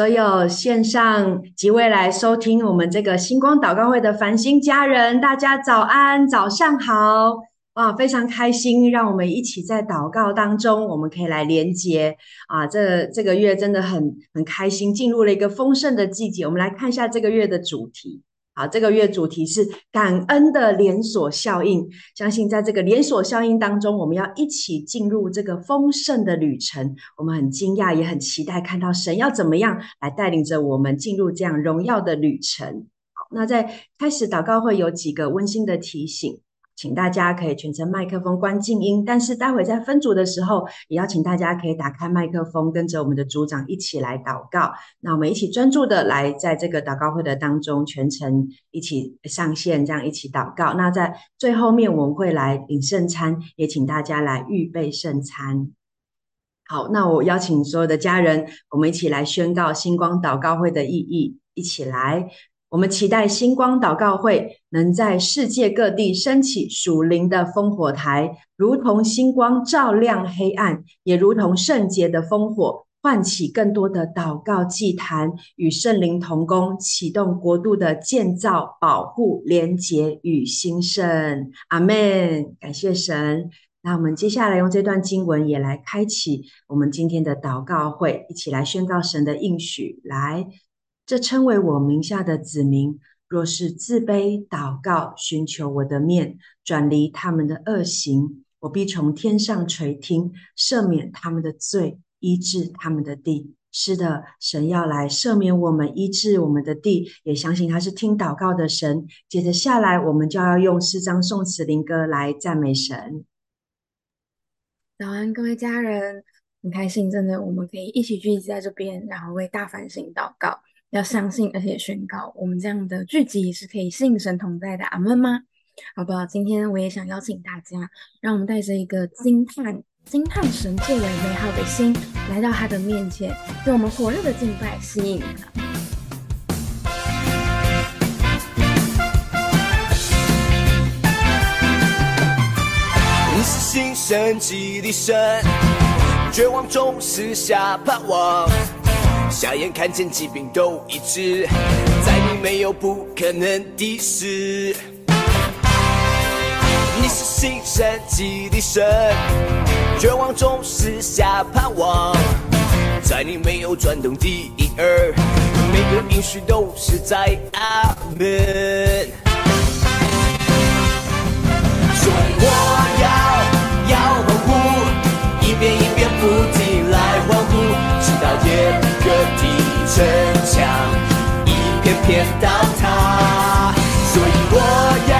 [0.00, 7.36] 所有线上及未来收听我们这个星光祷告会的繁星家人，大家早安，早上好！
[7.74, 12.16] 哇，非常开心，让我们一起在祷告当中，我们可以来连接
[12.48, 12.66] 啊！
[12.66, 16.46] 这这个月真的很很开心，进入了一个丰盛的季节。
[16.46, 18.22] 我们来看一下这个月的主题。
[18.60, 21.88] 好，这个月主题是感恩的连锁效应。
[22.14, 26.94] 相信在这个连锁效应当中，我们要一起进入这个丰盛的旅程。
[27.16, 32.86] 我们很惊讶，也很期待看到神要怎么样来带领着我们进入这样荣耀的旅程。
[33.14, 36.38] 好，那在开始祷告会有几个温馨的提醒。
[36.80, 44.72] 请大家可以全程麦克风关静音，但是待会在分组的时候，也邀请大家可以打开麦克风，跟着我们的组长一起来祷告。
[45.00, 50.72] 那我们一起专注的来在这个祷告会的当中，全程一起上线，这样一起祷告。
[50.72, 55.72] 那在最后面我们会来领圣餐，也请大家来预备圣餐。
[56.66, 62.30] 好，那我邀请所有的家人，我们一起来宣告星光祷告会的意义，一起来。
[62.70, 81.50] 我们期待星光祷告会能在世界各地升起属灵的烽火台，如同星光照亮黑暗，也如同圣洁的烽火唤起更多的祷告祭坛，与圣灵同工，启动国度的建造、保护、连结与兴盛。
[81.70, 82.54] 阿门！
[82.60, 83.50] 感谢神。
[83.82, 90.00] 那我们接下来用这段经文也来开启我们今天的祷告会，一起来宣告神的应许。
[90.04, 90.46] 来。
[91.10, 103.56] 这称为我名下的子民，若是自卑祷告，寻求我的面，转离他们的恶行，我必从天上垂听，赦免他们的罪，医治他们的地。
[103.72, 109.04] 是的，神要来赦免我们，医治我们的地，也相信他是听祷告的神。
[109.28, 113.24] 接着下来，我们就要用四章、颂词、灵歌来赞美神。
[114.96, 116.22] 早安，各位家人，
[116.62, 120.60] 很开心，真的，我们可以一起聚集在这边，然后为大反省祷告。
[120.90, 124.84] 要相信，而且宣告，我们这样的聚集是可以信神同在的。
[124.86, 125.38] 阿门吗？
[125.94, 126.26] 好不好？
[126.26, 127.88] 今天我也想邀请大家，
[128.20, 131.94] 让我们带着一个惊叹、惊叹神作为美好的心，
[132.28, 133.32] 来到他的面前，
[133.66, 135.48] 用我们火热的敬拜吸引他。
[143.36, 145.40] 你是新生机的神，
[146.32, 148.50] 绝望中赐下盼望。
[149.30, 151.46] 瞎眼看见疾病都医治，
[152.04, 154.74] 在你没有不可能的事。
[157.00, 158.84] 你是新生机的神，
[160.00, 162.12] 绝望中赐下盼望，
[163.02, 165.14] 在你没有转动的影儿，
[165.72, 168.26] 每个应许都是在阿门。
[171.94, 172.44] 所以我
[173.00, 173.06] 要
[173.92, 173.96] 要
[174.26, 174.48] 欢呼，
[175.46, 176.26] 一遍一遍不
[176.58, 176.98] 停来，
[178.42, 178.80] 直到耶。
[179.02, 179.06] 各
[179.40, 179.42] 地
[179.86, 179.96] 城
[180.44, 180.52] 墙
[181.46, 181.48] 一
[181.82, 182.46] 片片倒
[182.80, 182.82] 塌，
[184.12, 184.56] 所以我
[185.08, 185.12] 要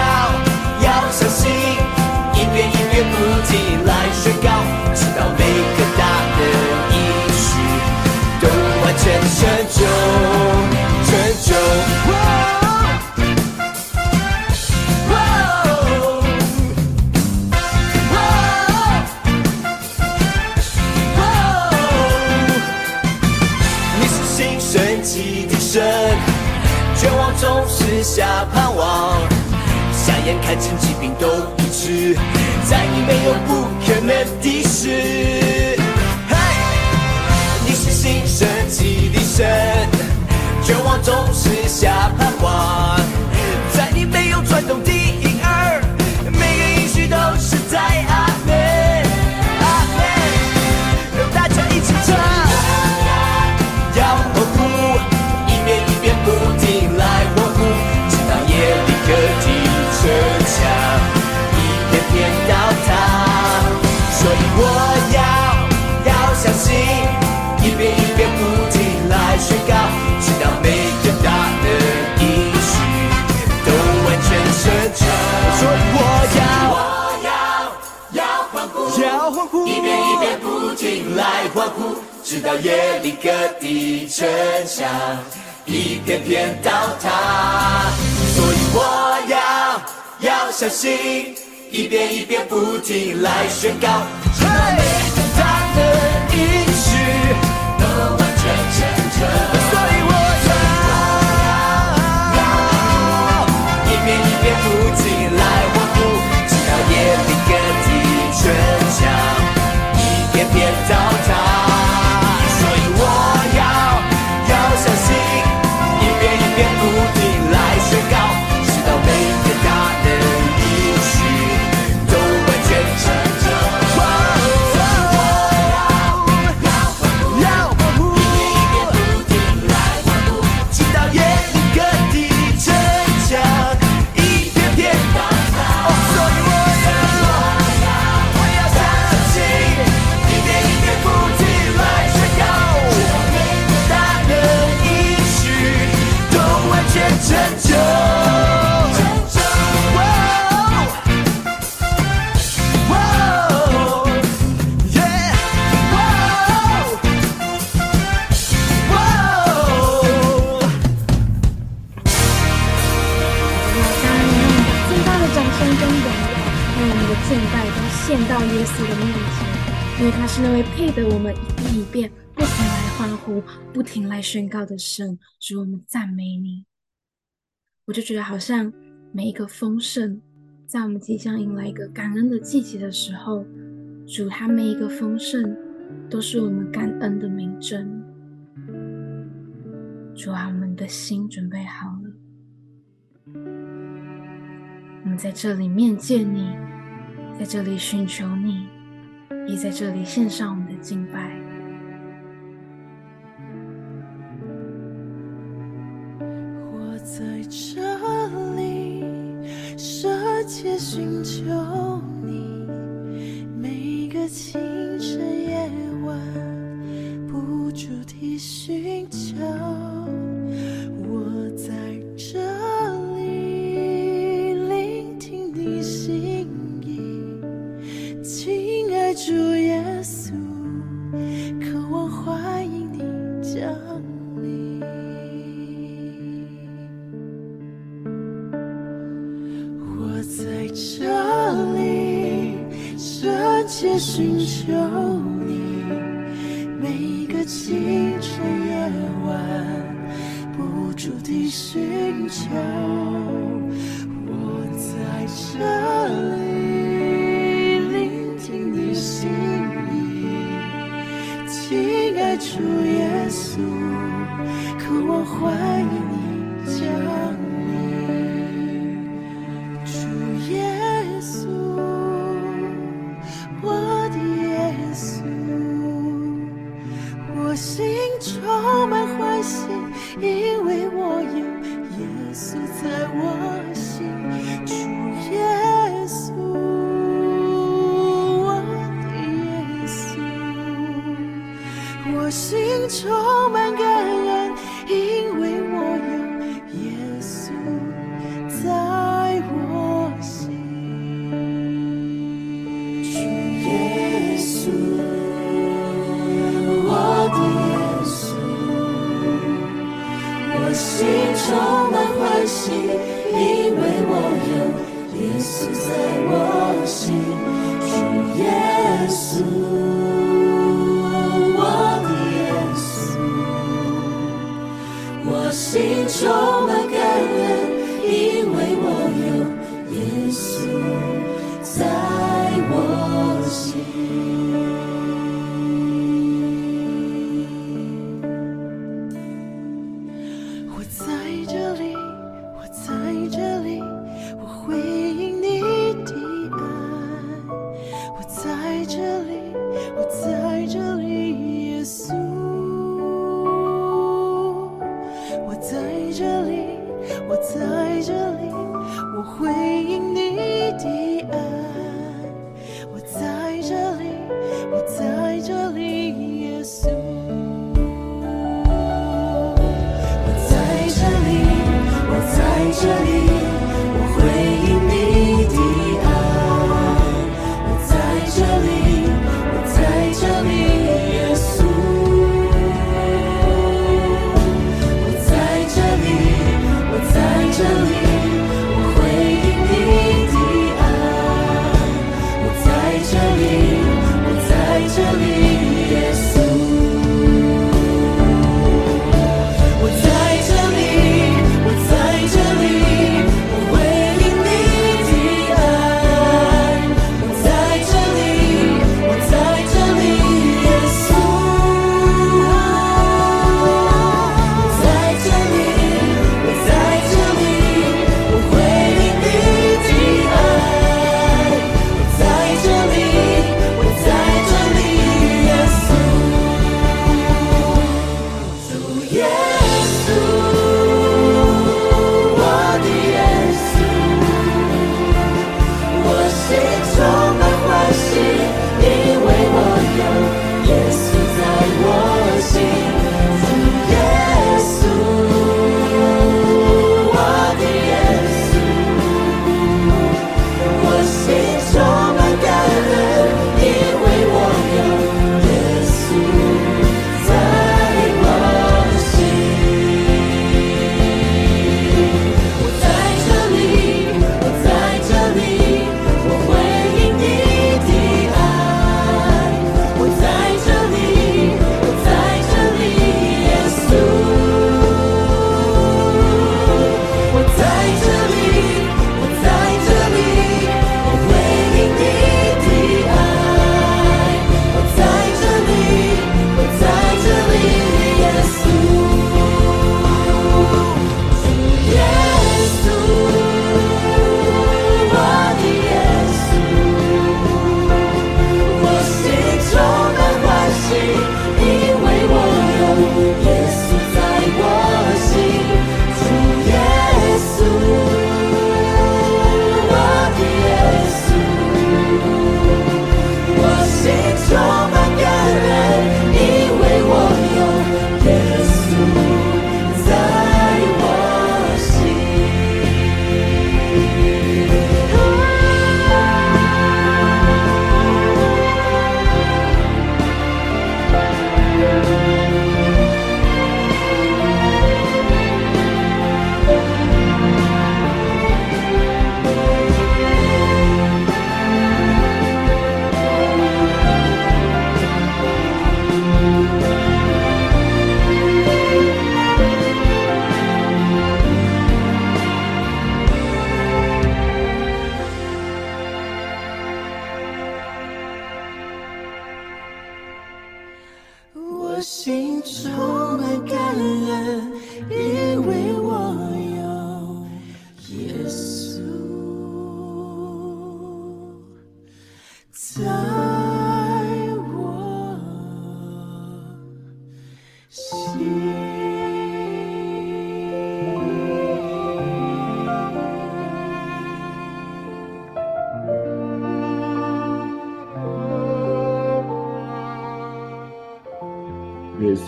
[81.52, 84.28] 欢呼直到夜里各地城
[84.66, 84.88] 墙
[85.64, 86.70] 一片片倒
[87.02, 87.90] 塌，
[88.34, 91.34] 所以我要要相信，
[91.70, 93.88] 一遍一遍不停来宣告，
[94.38, 94.82] 直到每
[95.14, 95.40] 天他
[95.74, 95.78] 的
[96.34, 96.38] 应
[96.72, 96.88] 许
[97.78, 97.84] 都
[98.16, 98.42] 完全
[98.72, 98.78] 成
[99.18, 99.59] 真。
[168.40, 169.06] 到耶稣的面
[169.36, 175.18] 前，因为他是那位配得我们一遍一遍不停来欢呼、不停来宣告的神。
[175.38, 176.64] 主，我们赞美你。
[177.84, 178.72] 我就觉得好像
[179.12, 180.22] 每一个丰盛，
[180.66, 183.44] 在我们即将迎来一个感恩的季节的时候，
[184.06, 185.54] 主他每一个丰盛
[186.08, 188.02] 都是我们感恩的明证。
[190.14, 192.10] 主啊，我们的心准备好了。
[195.04, 196.56] 我们在这里面见你，
[197.40, 198.68] 在这里寻求你，
[199.48, 201.34] 也在这里献上我们的敬拜。
[206.70, 207.80] 我在这
[208.56, 209.02] 里
[209.78, 211.89] 深切寻求
[314.50, 314.56] 有
[315.16, 315.86] 耶稣在
[316.26, 316.32] 我
[316.84, 316.98] 心。
[317.86, 317.92] 主
[318.38, 318.42] 耶
[319.08, 319.44] 稣，
[321.56, 321.58] 我
[322.04, 322.38] 的耶
[322.74, 322.84] 稣。
[325.26, 325.64] 我心
[326.08, 326.22] 中
[355.80, 356.78] 在这里
[357.26, 358.52] 我在这里
[359.16, 359.50] 我回
[359.82, 360.36] 应你
[360.72, 361.59] 的爱。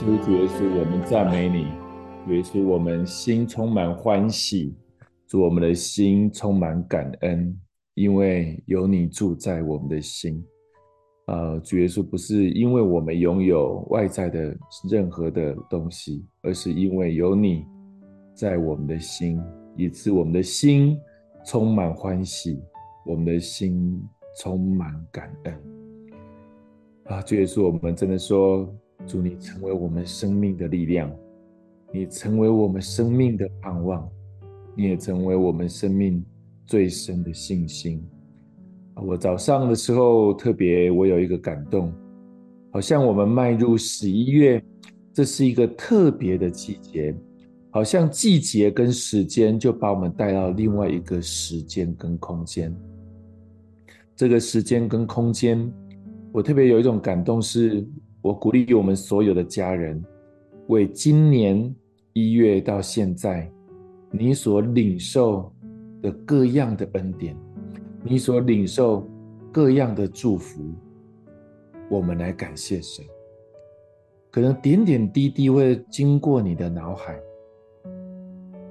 [0.02, 1.66] 主耶稣，我们赞美你。
[2.26, 4.74] 主耶稣，我们心充满欢喜。
[5.28, 7.56] 主，我们的心充满感恩，
[7.94, 10.44] 因为有你住在我们的心。
[11.26, 14.52] 呃，主耶稣，不是因为我们拥有外在的
[14.90, 17.64] 任何的东西，而是因为有你
[18.34, 19.40] 在我们的心，
[19.76, 20.98] 以致我们的心
[21.46, 22.60] 充满欢喜，
[23.06, 24.02] 我们的心
[24.40, 25.54] 充满感恩。
[27.04, 28.68] 啊，主耶稣，我们真的说。
[29.06, 31.10] 祝你成为我们生命的力量，
[31.92, 34.08] 你成为我们生命的盼望，
[34.76, 36.24] 你也成为我们生命
[36.64, 38.02] 最深的信心。
[38.94, 41.92] 我早上的时候特别，我有一个感动，
[42.70, 44.62] 好像我们迈入十一月，
[45.12, 47.14] 这是一个特别的季节，
[47.70, 52.74] 好像季节跟时间就把我们带到另外一个时间跟空间。
[54.14, 55.70] 这个时间跟空间，
[56.32, 57.86] 我特别有一种感动是。
[58.22, 60.00] 我鼓励我们所有的家人，
[60.68, 61.74] 为今年
[62.12, 63.50] 一月到现在，
[64.12, 65.52] 你所领受
[66.00, 67.36] 的各样的恩典，
[68.04, 69.04] 你所领受
[69.50, 70.72] 各样的祝福，
[71.90, 73.04] 我们来感谢神。
[74.30, 77.20] 可能点点滴滴会经过你的脑海。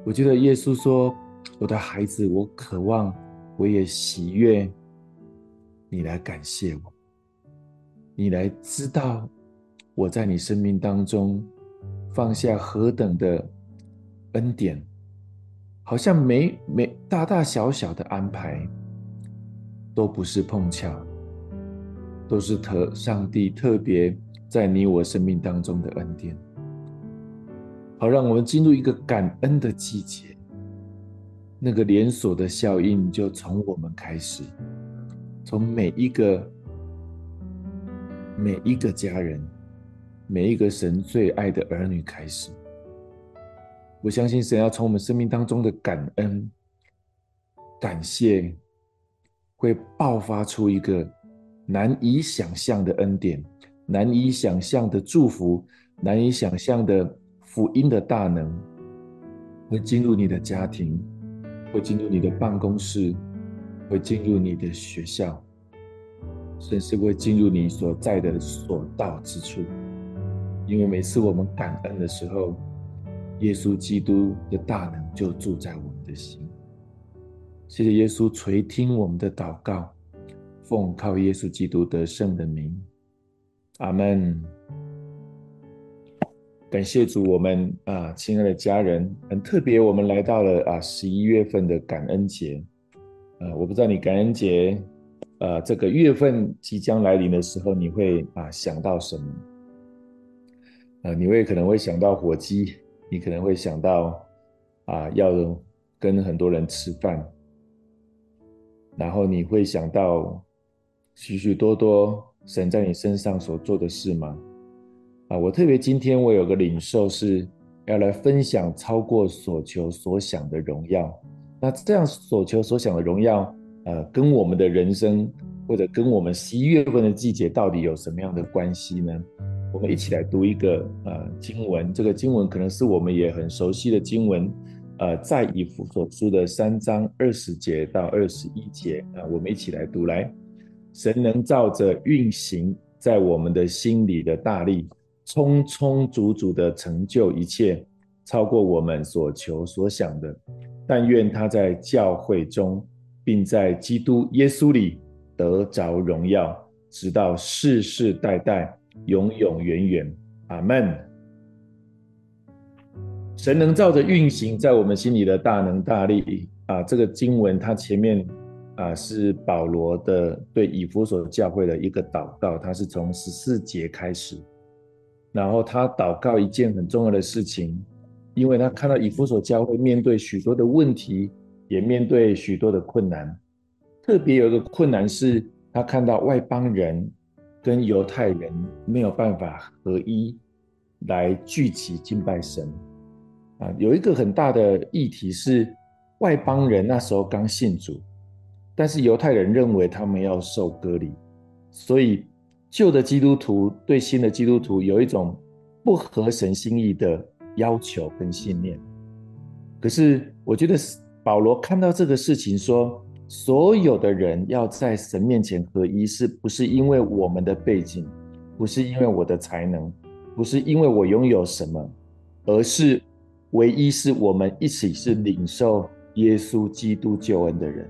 [0.06, 1.14] 我觉得耶稣说
[1.60, 3.14] ：“我的孩子，我渴望，
[3.58, 4.68] 我也喜悦
[5.90, 6.94] 你来感谢我，
[8.16, 9.28] 你来知道。”
[10.02, 11.44] 我在你生命当中
[12.12, 13.48] 放下何等的
[14.32, 14.84] 恩典，
[15.84, 18.68] 好像每每大大小小的安排
[19.94, 20.92] 都不是碰巧，
[22.28, 24.18] 都是特上帝特别
[24.50, 26.36] 在你我生命当中的恩典。
[28.00, 30.36] 好，让我们进入一个感恩的季节，
[31.60, 34.44] 那个连锁的效应就从我们开始，
[35.46, 36.52] 从每一个
[38.36, 39.40] 每一个家人。
[40.34, 42.52] 每一个神最爱的儿女开始，
[44.02, 46.50] 我相信神要从我们生命当中的感恩、
[47.82, 48.56] 感谢，
[49.58, 51.06] 会爆发出一个
[51.66, 53.44] 难以想象的恩典、
[53.86, 55.68] 难以想象的祝福、
[56.00, 58.58] 难以想象的福音的大能
[59.68, 60.98] 会进入你的家庭，
[61.74, 63.14] 会进入你的办公室，
[63.90, 65.44] 会进入你的学校，
[66.58, 69.62] 甚至会进入你所在的所到之处。
[70.72, 72.56] 因为每次我们感恩的时候，
[73.40, 76.40] 耶稣基督的大能就住在我们的心。
[77.68, 79.92] 谢谢耶稣垂听我们的祷告，
[80.64, 82.74] 奉靠耶稣基督得胜的名，
[83.80, 84.42] 阿门。
[86.70, 92.64] 感谢主，我们啊，亲爱的家人，很特别，我们来到了啊十一月份的感恩节。
[93.40, 94.82] 啊，我不知道你感恩节，
[95.40, 99.26] 呃，这个月份即将来临的时候，你会啊想到什么？
[101.04, 102.76] 啊，你会可能会想到火鸡，
[103.10, 104.24] 你可能会想到
[104.86, 105.32] 啊要
[106.00, 107.28] 跟很多人吃饭，
[108.96, 110.44] 然后你会想到
[111.16, 114.38] 许许多多神在你身上所做的事吗？
[115.30, 117.48] 啊，我特别今天我有个领受是
[117.86, 121.12] 要来分享超过所求所想的荣耀。
[121.60, 123.56] 那这样所求所想的荣耀，
[123.86, 125.32] 呃，跟我们的人生
[125.68, 129.24] 或者跟我们十一月份的季节到底有什么样的关系呢？
[129.74, 134.52] 我们一起来读一个呃经文，这个经文可能是我们也很熟悉的经文，
[135.00, 140.32] 呃，在以弗所书的三章二十节到二十一节啊，我们一起来读来，
[140.94, 144.88] 神能照着运行在我们的心里的大力。
[145.24, 147.82] 充充足足的成就一切，
[148.26, 150.36] 超过我们所求所想的。
[150.86, 152.86] 但愿他在教会中，
[153.24, 155.00] 并在基督耶稣里
[155.38, 156.58] 得着荣耀，
[156.90, 160.16] 直到世世代代，永永远远。
[160.48, 160.98] 阿门。
[163.38, 166.84] 神能照着运行在我们心里的大能大力啊！
[166.84, 168.28] 这个经文它前面
[168.76, 174.38] 啊是保罗的对以弗所教会的一个祷告，它是从十四节开始。
[175.32, 177.82] 然后他祷告一件很重要的事情，
[178.34, 181.32] 因为他看到以弗所教会面对许多的问题，
[181.70, 183.34] 也面对许多的困难。
[184.04, 187.10] 特别有一个困难是，他看到外邦人
[187.62, 188.54] 跟犹太人
[188.86, 190.38] 没有办法合一
[191.08, 192.68] 来聚集敬拜神。
[193.60, 195.68] 啊，有一个很大的议题是，
[196.20, 198.02] 外邦人那时候刚信主，
[198.76, 201.12] 但是犹太人认为他们要受隔离，
[201.70, 202.26] 所以。
[202.74, 205.38] 旧的基督徒对新的基督徒有一种
[205.84, 207.22] 不合神心意的
[207.58, 208.80] 要求跟信念，
[209.82, 210.78] 可是我觉得
[211.22, 218.06] 保罗看到这个事情说，所有的人要在神面前合一，是不是因为我们的背景，
[218.58, 219.90] 不是因为我的才能，
[220.36, 221.90] 不是因为我拥有什么，
[222.46, 223.02] 而是
[223.52, 227.90] 唯一是我们一起是领受耶稣基督救恩的人，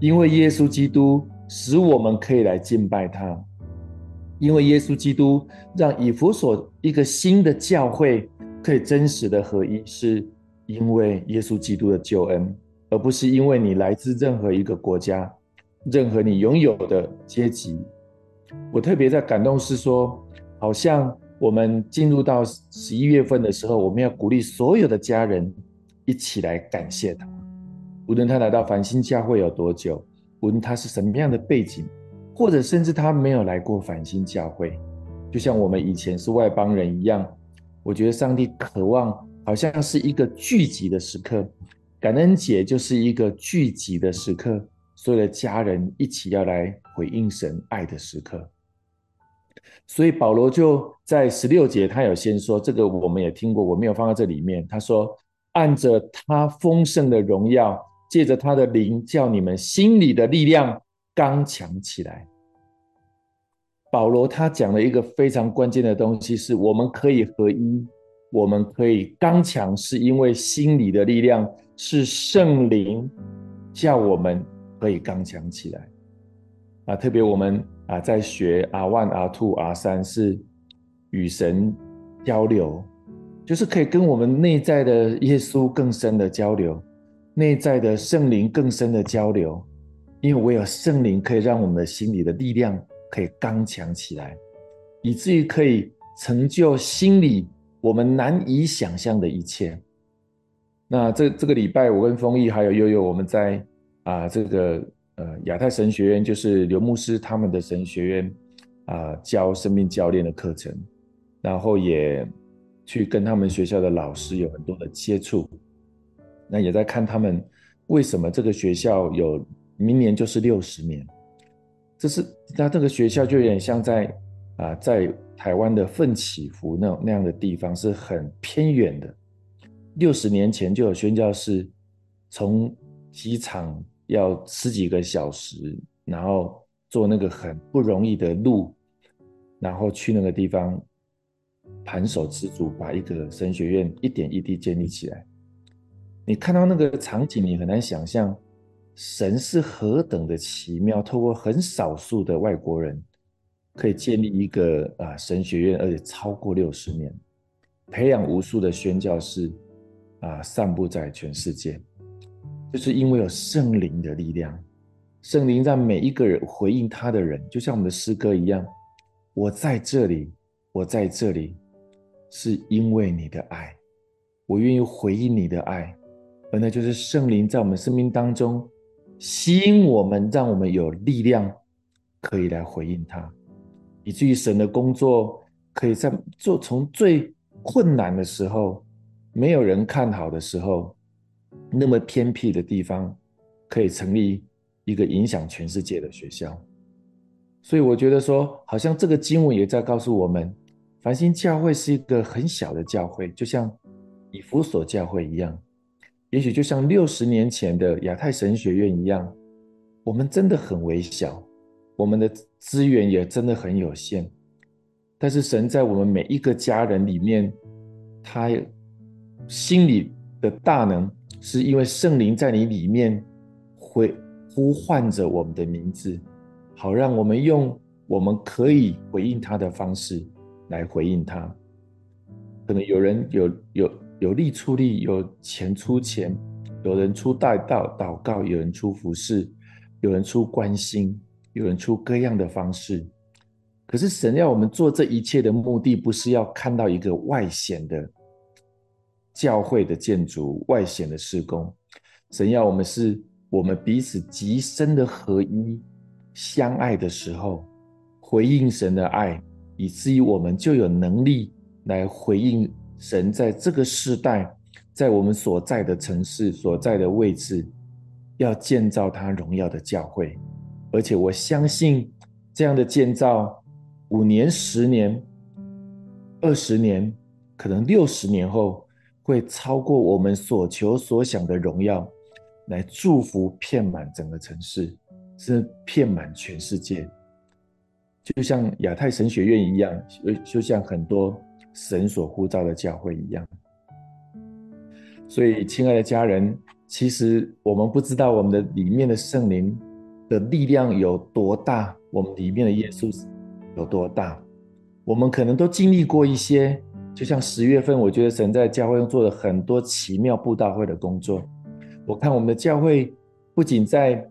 [0.00, 3.38] 因为耶稣基督使我们可以来敬拜他。
[4.38, 5.46] 因为耶稣基督
[5.76, 8.26] 让以弗所一个新的教会
[8.62, 10.26] 可以真实的合一，是
[10.64, 12.56] 因为耶稣基督的救恩，
[12.94, 15.28] 而不是因为你来自任何一个国家，
[15.90, 17.84] 任何你拥有的阶级。
[18.72, 20.16] 我特别在感动是说，
[20.60, 25.52] 好像我们进入到十一月份的时候，我们要鼓励所有的家人
[26.04, 27.28] 一起来感谢他，
[28.06, 30.00] 无论他来到繁星教会有多久，
[30.38, 31.84] 无论他是什么样的背景。
[32.36, 34.78] 或者甚至他没有来过繁星教会，
[35.32, 37.24] 就像我们以前是外邦人一样。
[37.82, 41.46] 我觉得上帝渴望，好像是一个聚集的时刻，
[42.04, 44.62] 感恩节就是一个聚集的时刻，
[44.94, 48.46] 所有的家人一起要来回应神爱的时刻。
[49.86, 54.68] 所以保罗就在十六节，他有先说这个，我们也听过，我没有放在这里面。
[54.68, 55.16] 他说
[55.52, 60.78] ：“按着他丰盛的荣耀，借着他的灵，叫你们心里的力量。”
[61.16, 62.28] 刚强起来。
[63.90, 67.82] 保罗他讲了一个非常关键的东西，是我们可以合一，
[68.30, 73.10] 我们可以刚强，是因为心里的力量是圣灵
[73.72, 74.44] 叫我们
[74.78, 75.88] 可以刚强起来。
[76.86, 80.38] 啊，特别我们啊在学 R one、R two、R 三是
[81.10, 81.74] 与神
[82.24, 82.84] 交流，
[83.46, 86.82] 就是可以跟我们内在的耶稣更深的交流，
[87.34, 89.62] 内在的圣灵更深的交流。
[90.20, 92.78] 因为唯有圣灵可以让我们的心里的力量
[93.10, 94.34] 可以刚强起来，
[95.02, 97.46] 以至于可以成就心里
[97.82, 99.78] 我们难以想象的一切。
[100.88, 103.64] 那这这个礼拜，我跟丰毅还有悠悠，我们在
[104.04, 104.82] 啊这个
[105.16, 108.34] 呃亚太神学院，就是刘牧师他们的神学院
[108.86, 110.72] 啊教生命教练的课程，
[111.40, 112.26] 然后也
[112.84, 115.48] 去跟他们学校的老师有很多的接触。
[116.48, 117.42] 那也在看他们
[117.86, 119.46] 为什么这个学校有。
[119.76, 121.04] 明年就是六十年，
[121.98, 122.24] 这是
[122.56, 124.16] 他这个学校就有点像在
[124.56, 129.12] 啊，在台湾的奋起湖那那样的地方是很偏远的。
[129.96, 131.68] 六十年前就有宣教士
[132.30, 132.74] 从
[133.10, 138.74] 机场要十几个小时，然后坐那个很不容易的路，
[139.58, 140.80] 然后去那个地方
[141.84, 145.26] 盘手知足，把一个神学院一点一滴建立起来。
[146.26, 148.36] 你看到那个场景，你很难想象
[148.94, 153.02] 神是何等的奇妙，透过很少数的外国人。
[153.76, 157.12] 可以建立一个啊神学院，而且超过六十年，
[157.88, 159.52] 培养无数的宣教士
[160.24, 161.78] 啊，散布在全世界，
[162.72, 164.58] 就是因为有圣灵的力量，
[165.20, 168.64] 圣灵让每一个人回应他的人，就像我们的诗歌一样，
[169.34, 170.32] 我在这里，
[170.72, 171.54] 我在这里，
[172.30, 173.76] 是因为你的爱，
[174.46, 175.94] 我愿意回应你的爱，
[176.50, 178.66] 而那就是圣灵在我们生命当中
[179.18, 181.54] 吸引我们，让我们有力量
[182.22, 183.30] 可以来回应他。
[184.04, 187.30] 以至于神的工作可以在做从最
[187.62, 188.83] 困难的时候，
[189.34, 190.96] 没有人看好的时候，
[191.70, 193.14] 那么偏僻的地方，
[193.68, 194.44] 可以成立
[194.84, 196.56] 一个影响全世界的学校。
[197.60, 200.54] 所以我觉得说，好像这个经文也在告诉我们，
[201.02, 203.70] 繁星教会是一个很小的教会，就像
[204.30, 205.58] 以弗所教会一样，
[206.30, 209.30] 也许就像六十年前的亚太神学院一样，
[210.04, 211.42] 我们真的很微小。
[211.96, 214.28] 我们的资源也真的很有限，
[215.16, 217.52] 但是神在我们每一个家人里面，
[218.20, 218.50] 他
[219.48, 223.24] 心里的大能，是因为圣灵在你里面
[223.76, 224.14] 会
[224.54, 226.18] 呼唤着我们的名字，
[226.74, 230.24] 好让我们用我们可以回应他的方式
[230.68, 231.54] 来回应他。
[232.66, 236.36] 可能有人有有有力出力，有钱出钱，
[236.82, 239.48] 有人出代祷祷告，有人出服侍，
[240.00, 241.20] 有人出关心。
[241.54, 243.06] 有人出各样的方式，
[243.86, 248.10] 可是神要我们做这一切的目的，不是要看到一个外显的
[249.34, 251.70] 教会的建筑、外显的施工。
[252.30, 253.20] 神要我们是，
[253.50, 255.80] 我们彼此极深的合一、
[256.32, 257.64] 相爱的时候，
[258.20, 259.42] 回应神的爱，
[259.76, 261.52] 以至于我们就有能力
[261.84, 264.56] 来回应神在这个时代，
[264.92, 267.68] 在我们所在的城市、所在的位置，
[268.38, 270.38] 要建造他荣耀的教会。
[270.90, 272.10] 而且我相信，
[272.54, 273.62] 这样的建造，
[274.08, 275.20] 五年、十年、
[276.40, 277.12] 二十年，
[277.56, 278.86] 可能六十年后，
[279.24, 282.08] 会超过我们所求所想的荣耀，
[282.68, 284.96] 来祝福遍满整个城市，
[285.36, 287.08] 是遍满全世界。
[288.22, 289.92] 就像亚太神学院一样，
[290.44, 291.36] 就像很多
[291.72, 293.44] 神所呼召的教会一样。
[295.26, 296.56] 所以，亲爱的家人，
[296.86, 299.76] 其实我们不知道我们的里面的圣灵。
[300.26, 301.94] 的力量有多大？
[302.10, 303.14] 我们里面的耶稣
[303.76, 304.40] 有多大？
[305.04, 306.82] 我们可能都经历过一些，
[307.14, 311.42] 就像十月份，我觉得神在教会中做了很多奇妙布道会的工作。
[312.06, 313.14] 我看我们的教会
[313.54, 314.28] 不仅在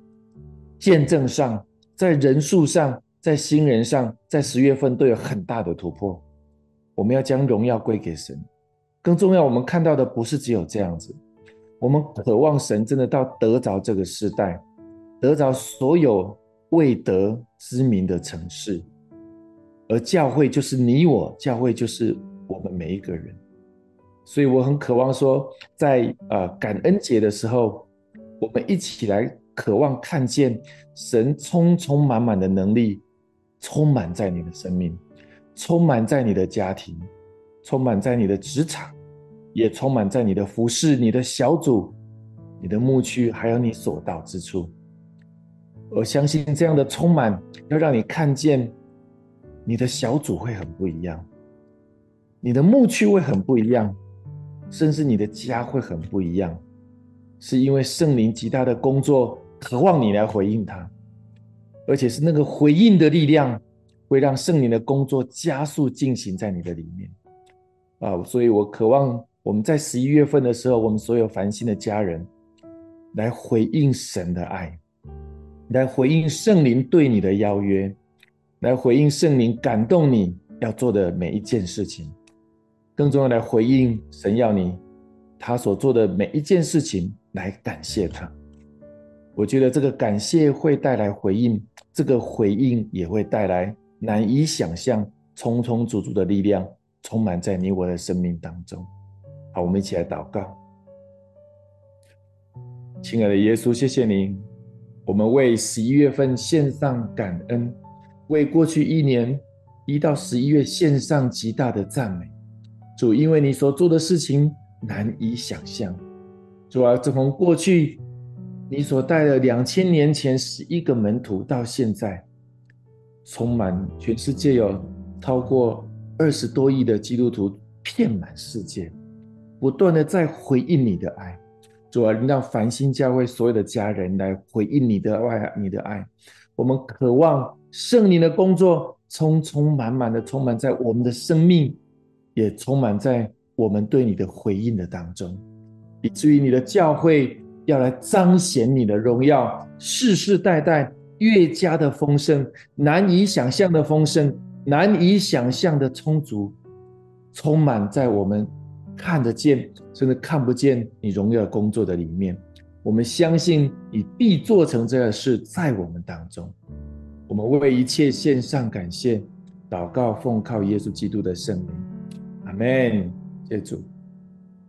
[0.78, 1.66] 见证上，
[1.96, 6.22] 在人数上，在新人上，在十月份都有很大的突破。
[6.94, 8.38] 我们要将荣耀归给神。
[9.02, 11.16] 更重要，我们看到的不是只有这样子，
[11.80, 14.62] 我们渴望神真的到得着这个时代。
[15.22, 16.38] 得着所有
[16.72, 18.84] 未得之名的城市，
[19.88, 22.14] 而教会就是你我，教会就是
[22.48, 23.36] 我们每一个人。
[24.26, 27.86] 所以我很渴望说，在呃感恩节的时候，
[28.40, 30.60] 我们一起来渴望看见
[30.96, 33.02] 神充充满满的能力，
[33.60, 34.98] 充满在你的生命，
[35.56, 36.98] 充满在你的家庭，
[37.64, 38.94] 充满在你的职场，
[39.52, 41.94] 也充满在你的服饰、你的小组、
[42.62, 44.70] 你的牧区，还有你所到之处。
[45.90, 48.72] 我相信这样的充满，要让你看见
[49.66, 51.24] 你的小组会很不一样，
[52.46, 53.96] 你的牧区会很不一样，
[54.70, 56.54] 甚至你的家会很不一样，
[57.40, 60.86] 是因为圣灵极大的工作，渴望你来回应他，
[61.88, 63.58] 而且是那个回应的力量，
[64.10, 67.10] 会让圣灵的工作加速进行在你的里面
[68.00, 68.22] 啊！
[68.26, 72.28] 所以我渴望我们在十一月份的时候，我们所有繁星的家人
[73.16, 74.78] 来回应神的爱。
[75.70, 77.96] 来回应圣灵对你的邀约，
[78.60, 82.12] 来回应圣灵感动你要做的每一件事情，
[82.96, 84.78] 更重要来回应神要你
[85.40, 88.32] 他所做的每一件事情，来感谢他。
[89.36, 96.68] 我觉得这个感谢会带来回应，这个回应也会带来难以想象、充充足足的力量，
[97.02, 98.86] 充满在你我的生命当中。
[99.54, 100.56] 好，我们一起来祷告，
[103.02, 104.38] 亲爱的耶稣，谢谢你。
[105.06, 107.74] 我们为十一月份献上感恩，
[108.28, 109.38] 为过去一年
[109.86, 112.33] 一到十一月献上极大的赞美。
[112.98, 114.52] 主，因为你所做的事情
[114.82, 115.96] 难以想象。
[116.70, 118.00] 主啊，自从过去
[118.70, 122.24] 你所带的两千年前十一个门徒到现在，
[123.26, 124.84] 充满全世界有
[125.22, 128.92] 超过二十多亿的基督徒遍满世界，
[129.60, 131.40] 不断的在回应你的爱。
[131.92, 136.06] 主啊，让繁星教会所有的家人来回应你的爱，你的爱。
[136.56, 141.76] 我们渴望圣灵的工作充充满满的充满在我们的生命。
[142.34, 145.38] 也充满在我们对你的回应的当中，
[146.02, 156.52] 以至于你的教会要来彰显你的荣耀，世世代代越加的丰盛，难以想象的丰盛，难以想象的充足，
[157.32, 158.48] 充满在我们
[158.98, 162.38] 看得见甚至看不见你荣耀工作的里面。
[162.82, 166.52] 我们相信你必做成这个事在我们当中。
[167.28, 169.24] 我们为一切献上感谢，
[169.70, 171.93] 祷告奉靠耶稣基督的圣名。
[172.54, 173.12] 阿门，
[173.50, 173.84] 谢主。